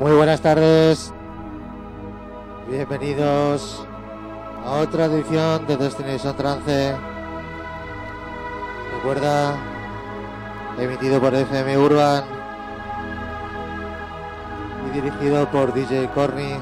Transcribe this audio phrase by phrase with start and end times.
[0.00, 1.12] Muy buenas tardes.
[2.70, 3.86] Bienvenidos
[4.64, 6.96] a otra edición de Destination Trance.
[8.94, 9.58] Recuerda,
[10.78, 12.24] emitido por FM Urban
[14.88, 16.54] y dirigido por DJ Corny.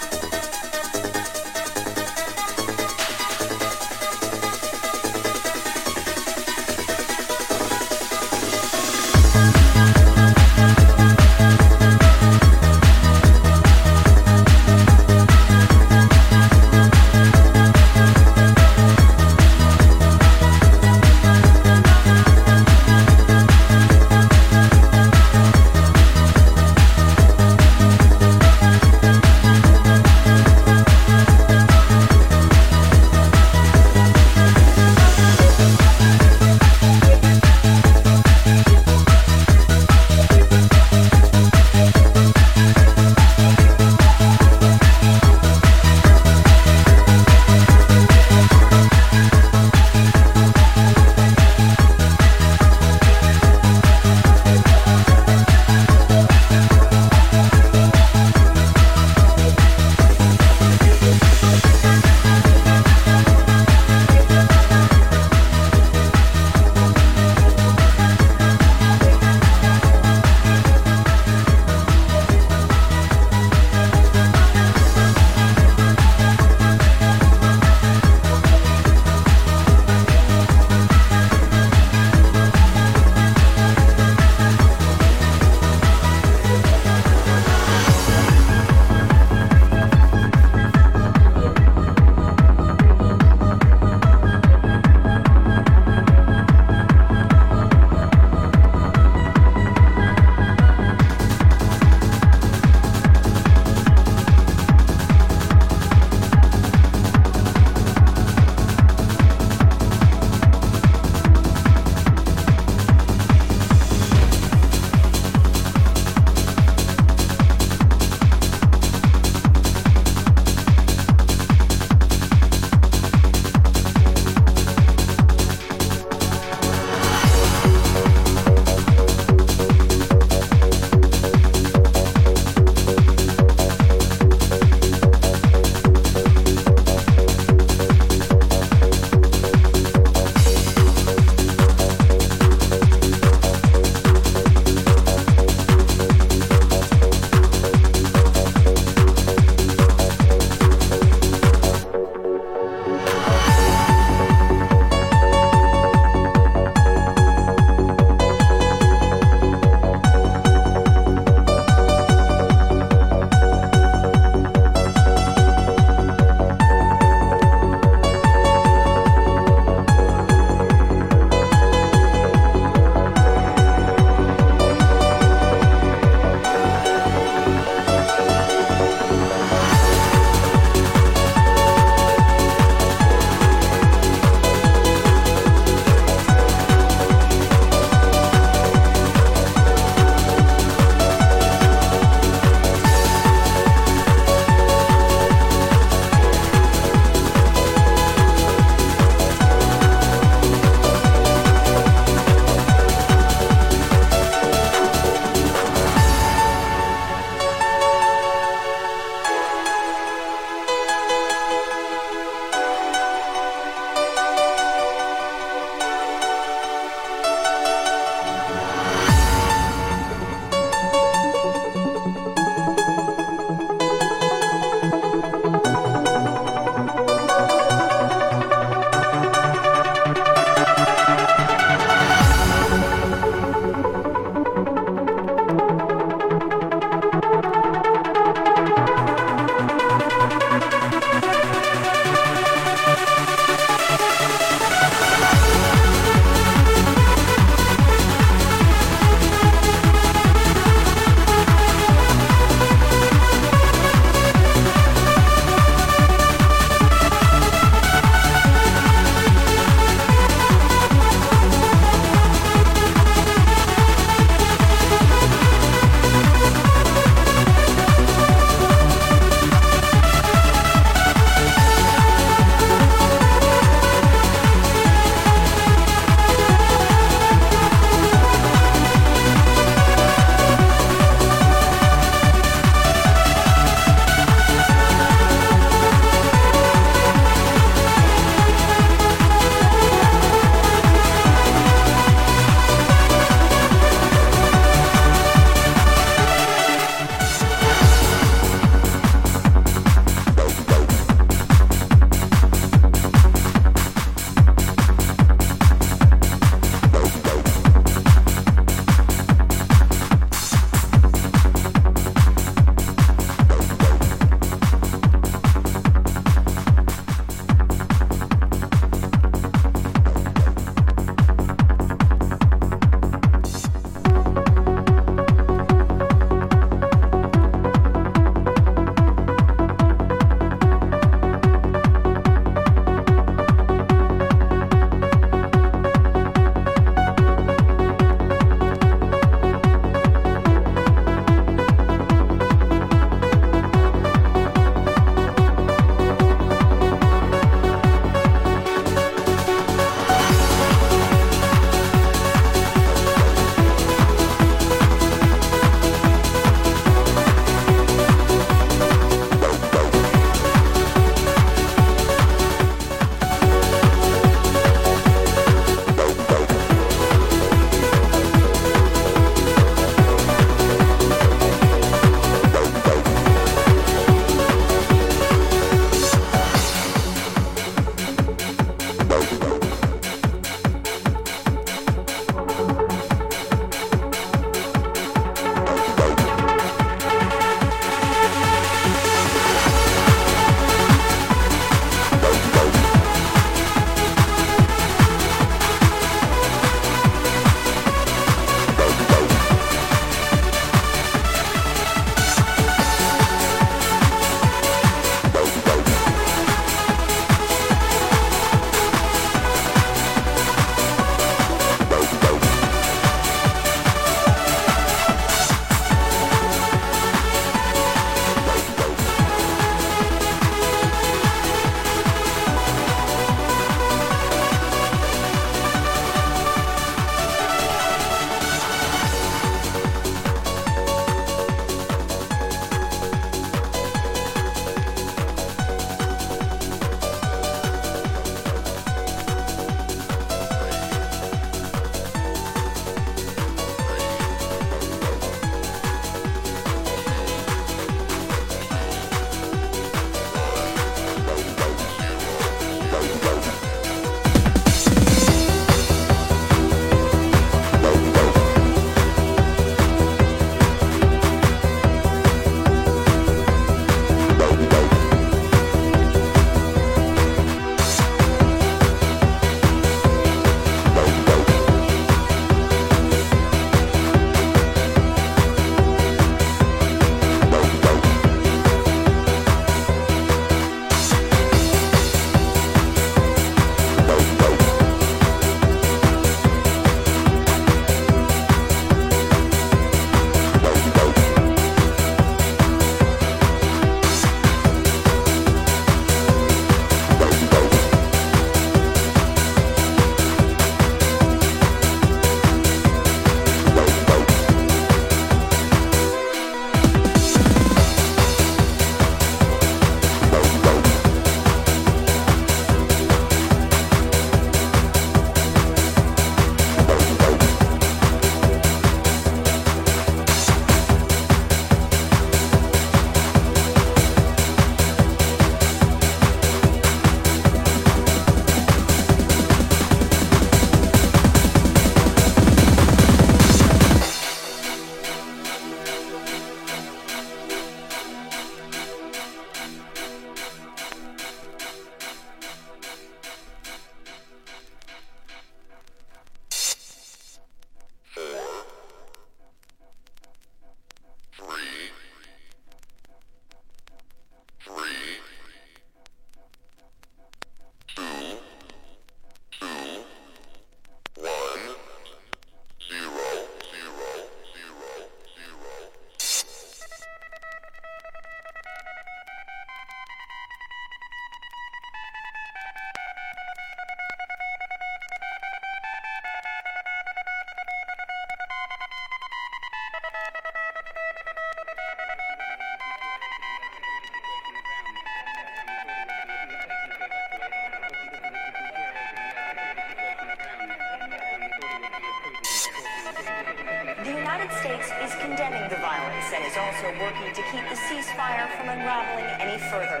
[597.00, 600.00] Working to keep the ceasefire from unraveling any further.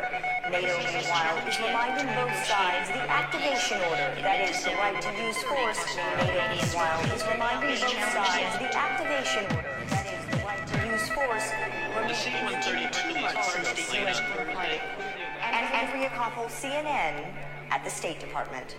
[0.50, 5.36] NATO, meanwhile, is reminding both sides the activation order, that is, the right to use
[5.44, 5.80] force.
[6.16, 11.08] NATO, meanwhile, is reminding both sides the activation order, that is, the right to use
[11.10, 11.52] force.
[15.42, 17.26] And Andrea Koppel, CNN,
[17.70, 18.76] at the State Department.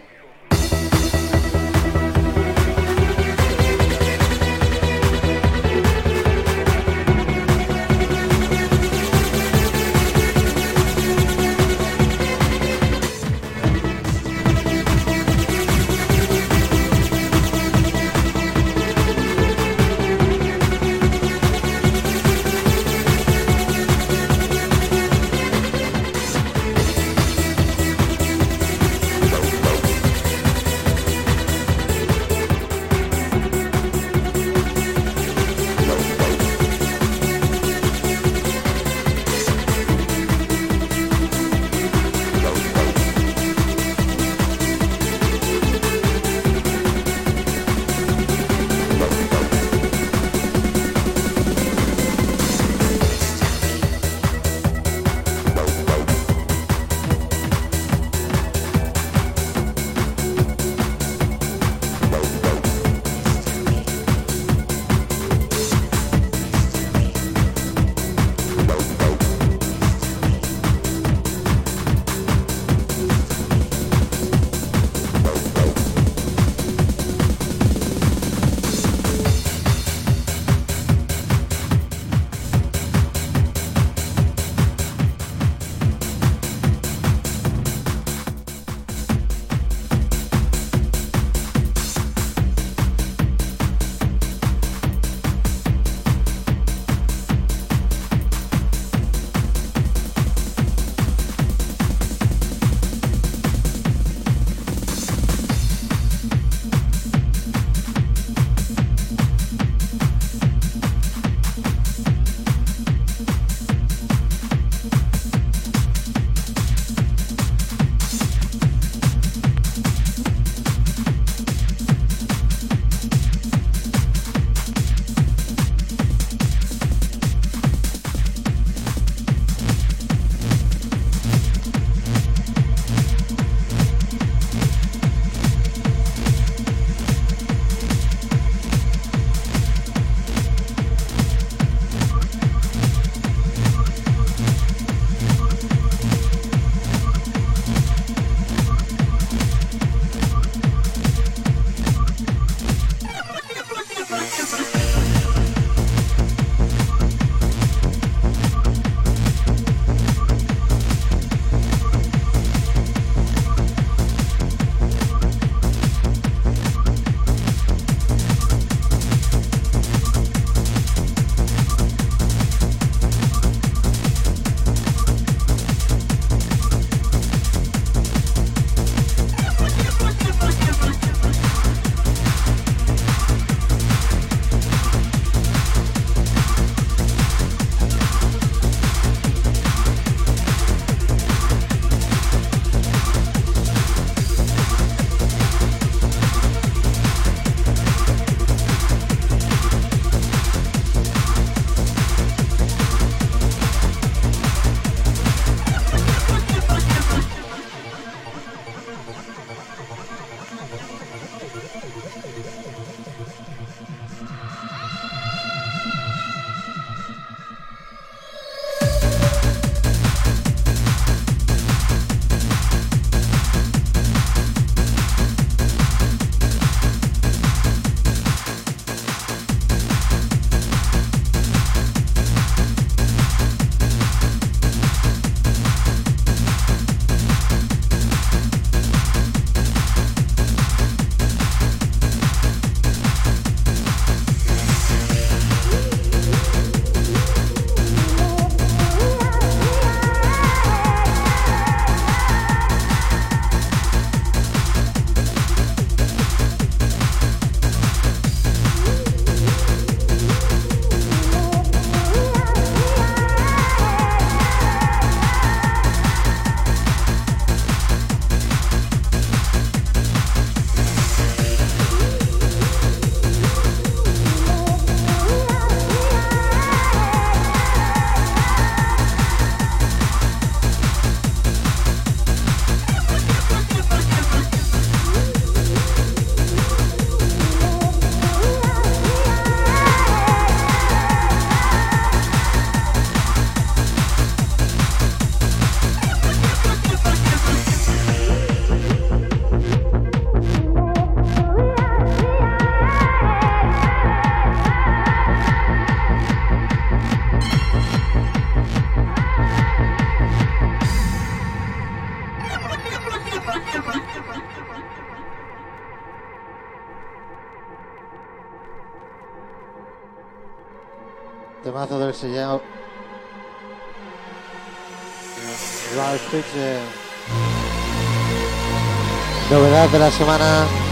[322.19, 322.63] Sellado.
[325.95, 326.89] Ralph Fitzgerald.
[329.51, 330.86] Novedad de la semana.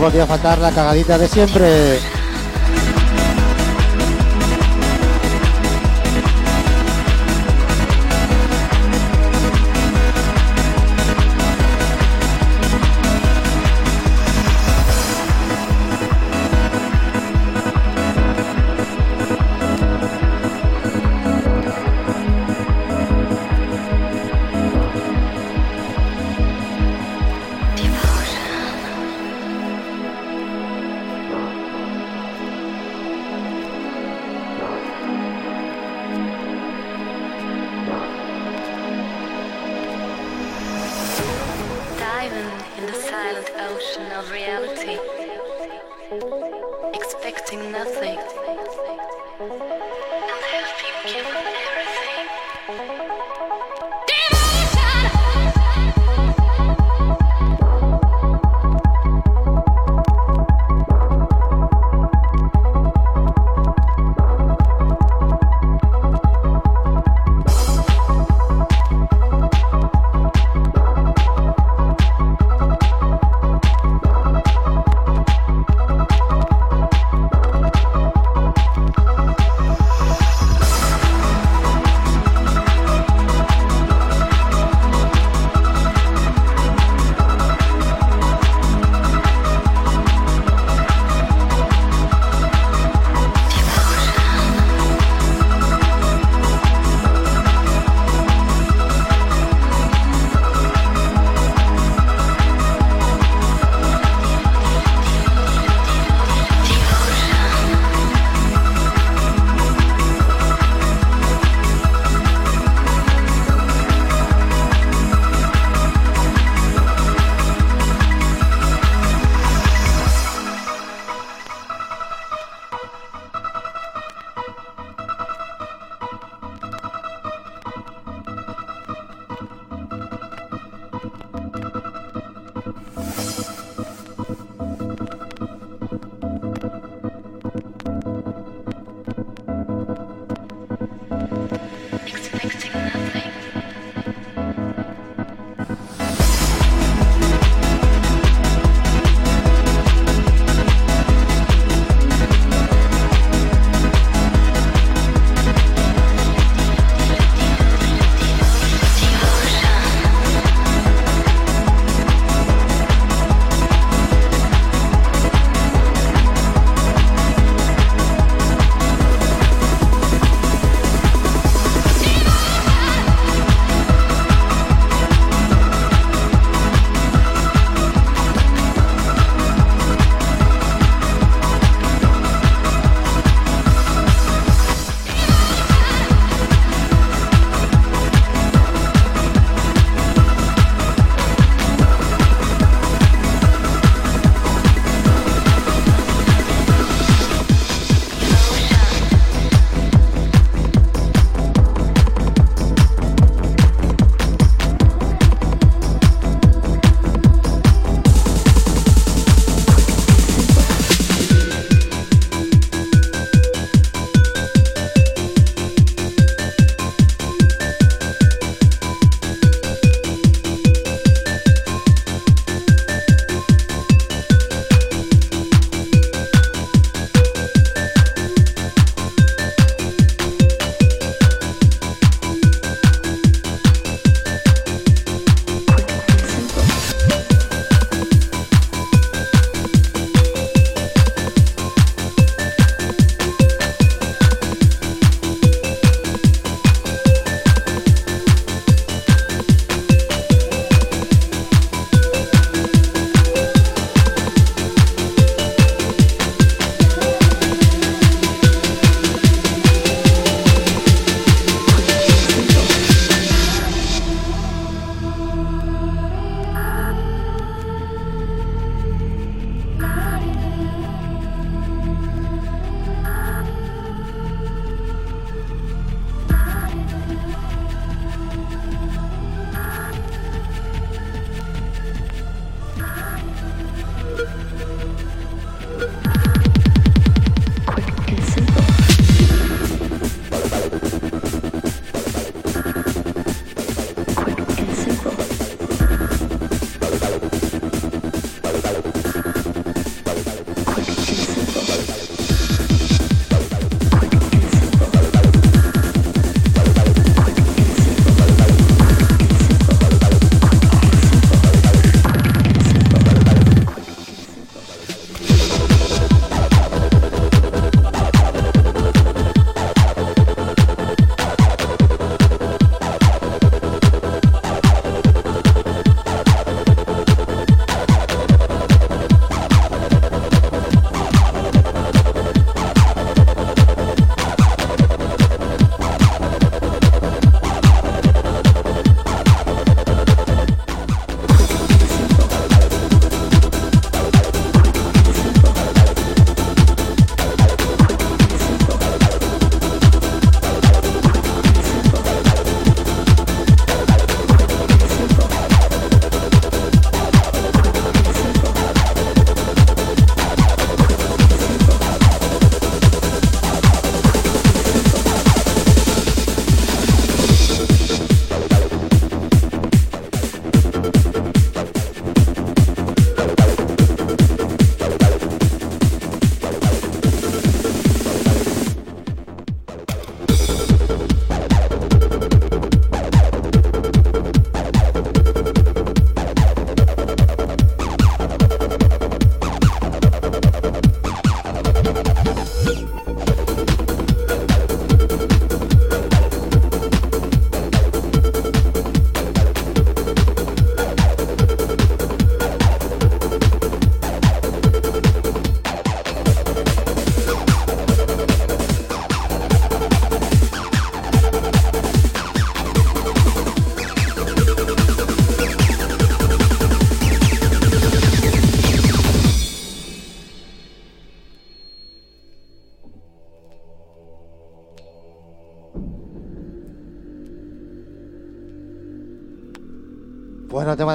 [0.00, 2.19] Podía faltar la cagadita de siempre.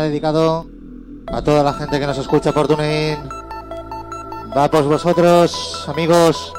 [0.10, 0.66] Dedicado
[1.28, 3.18] a toda la gente que nos escucha por TuneIn.
[4.56, 6.55] Va por vosotros, amigos.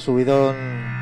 [0.00, 0.95] Subidón.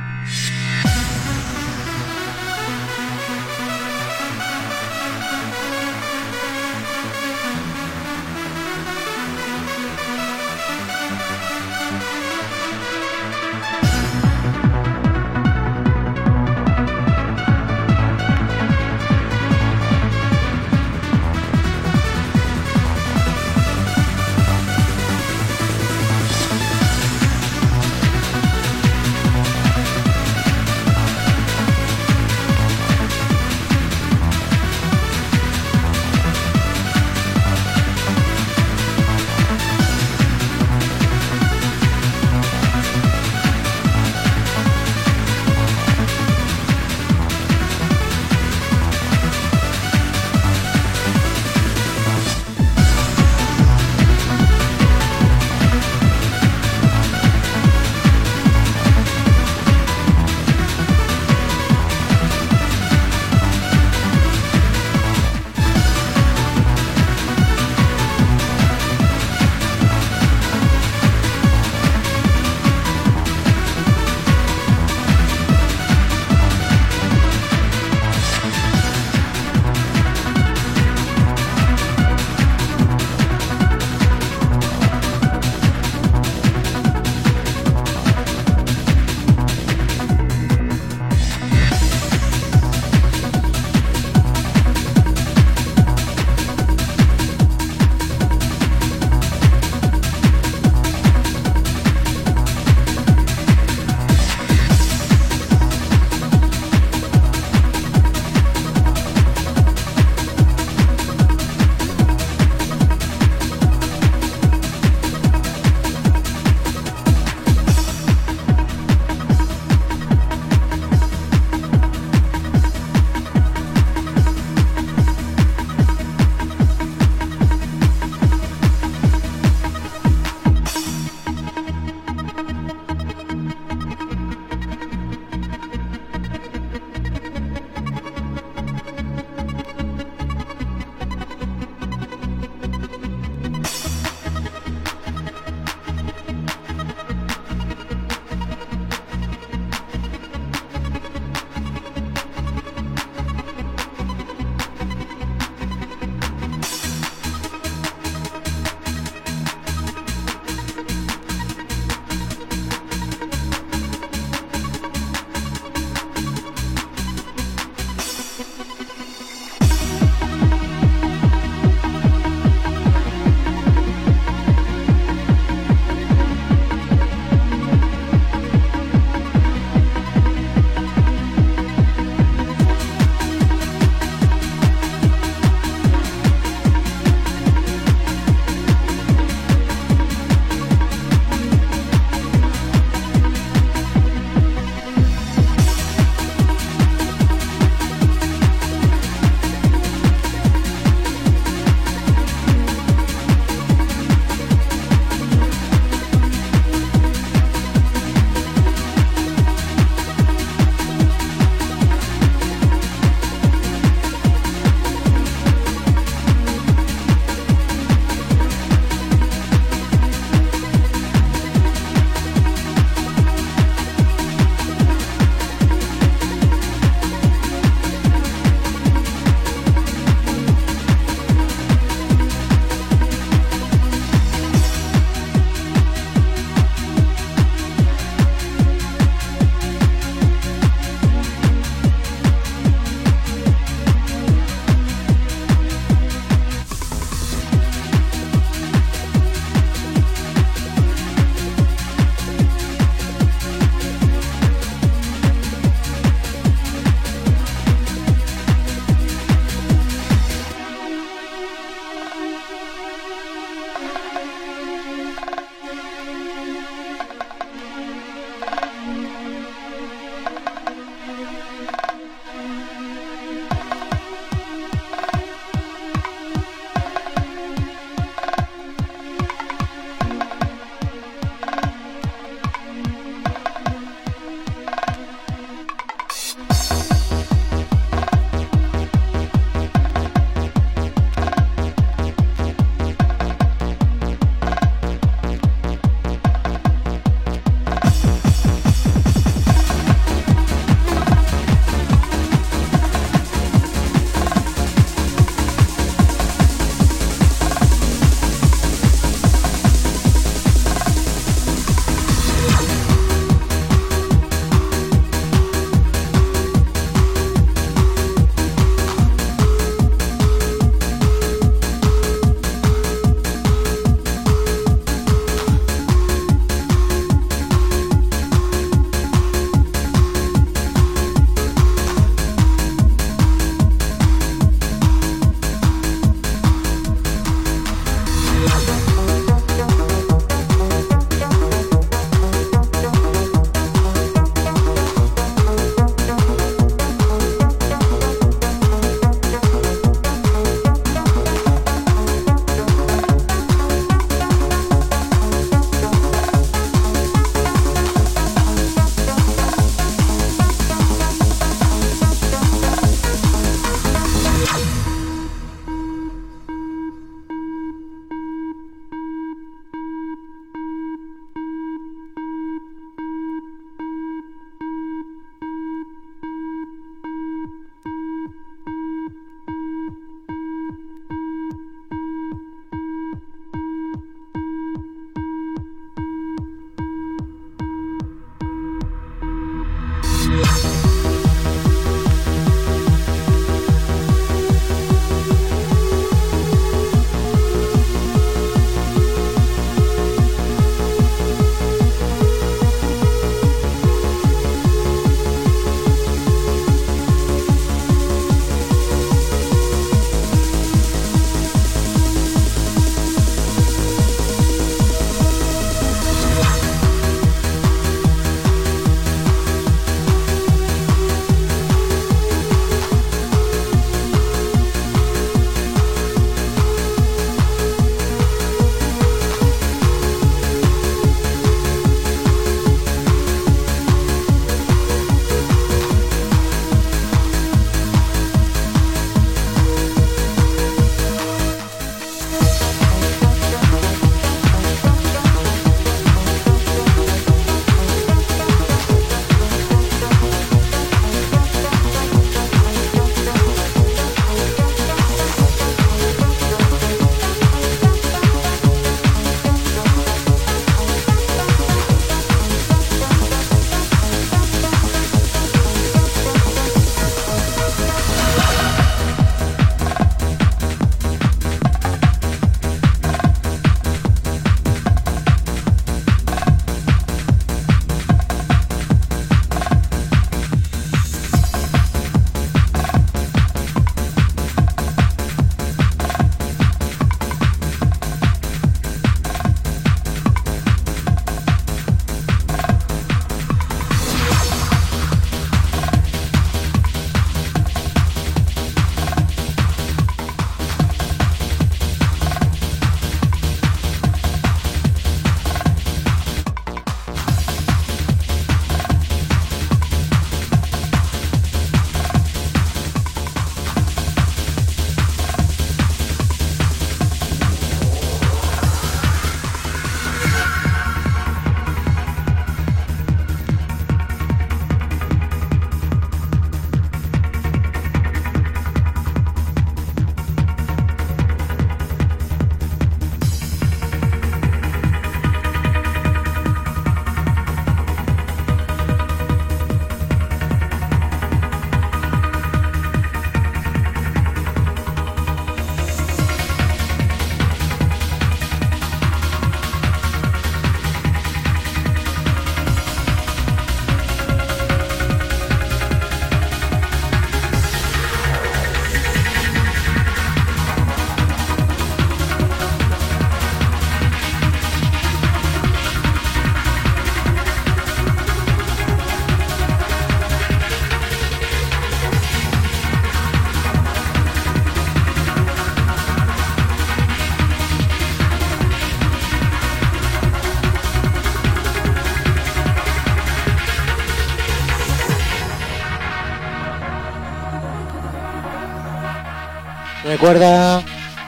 [590.15, 590.81] Recuerda,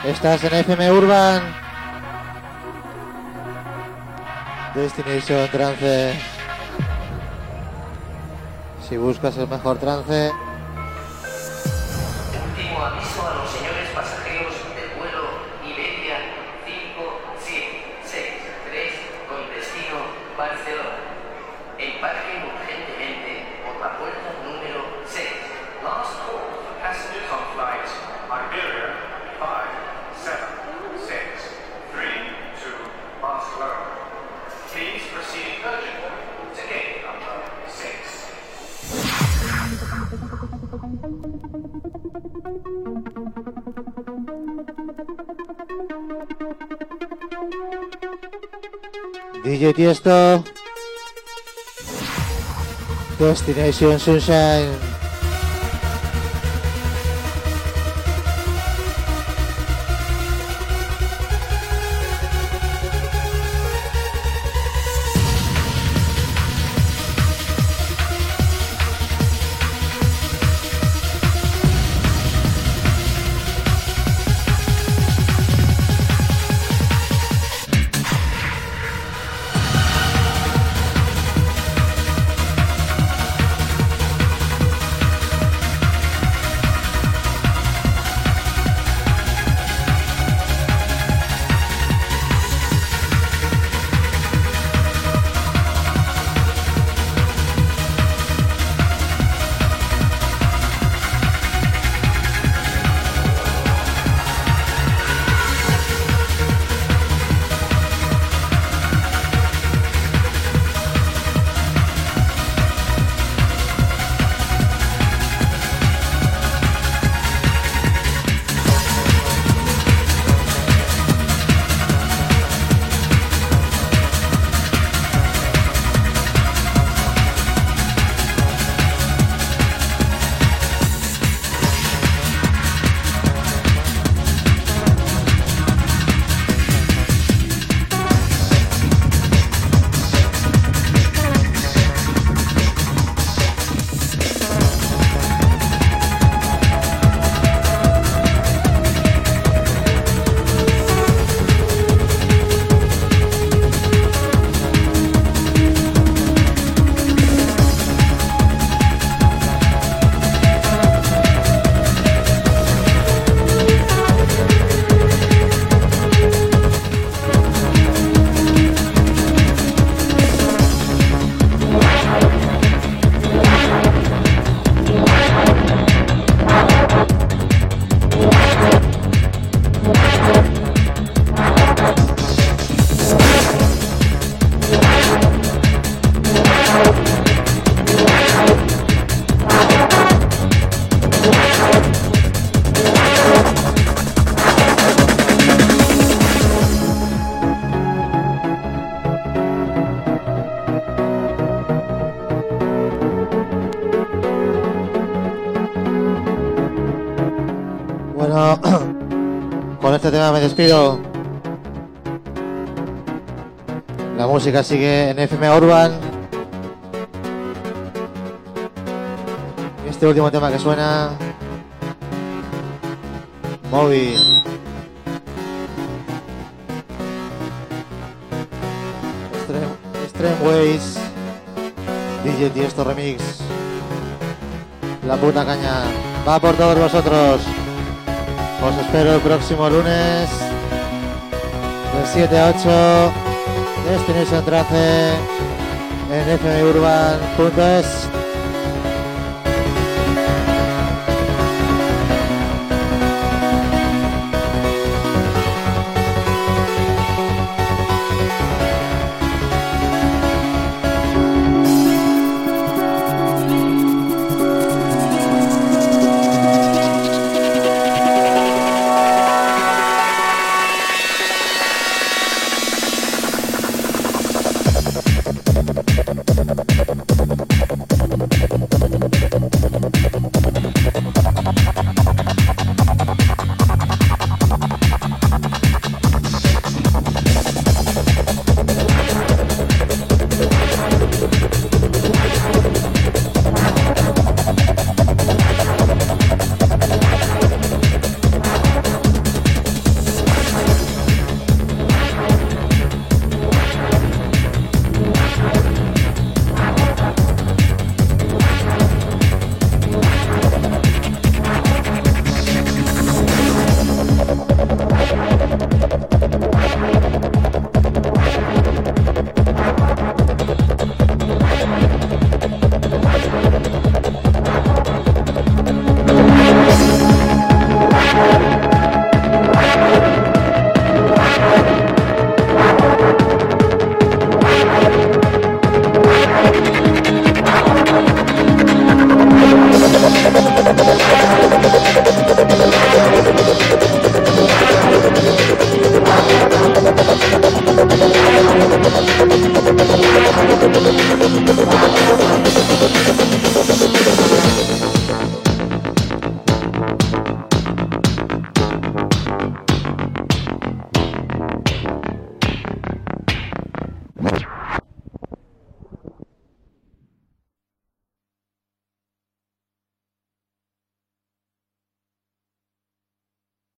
[0.05, 1.43] estás en FM Urban.
[4.73, 6.13] Destination Trance.
[8.87, 10.31] Si buscas el mejor trance,
[49.47, 50.43] DJ Tiesto.
[53.17, 54.86] Destination Sunshine.
[210.07, 210.99] Este tema me despido.
[214.17, 215.91] La música sigue en FM Urban.
[219.85, 221.09] Este último tema que suena.
[223.69, 224.15] Moby.
[229.33, 229.67] Extreme,
[230.05, 230.97] Extreme Ways.
[232.23, 233.41] DJ Tiesto Remix.
[235.05, 235.83] La puta caña.
[236.25, 237.56] Va por todos vosotros.
[238.67, 240.29] Os espero el próximo lunes
[241.93, 243.11] de 7 a 8
[243.89, 245.13] Destination Trace
[246.11, 248.06] en fmurban.es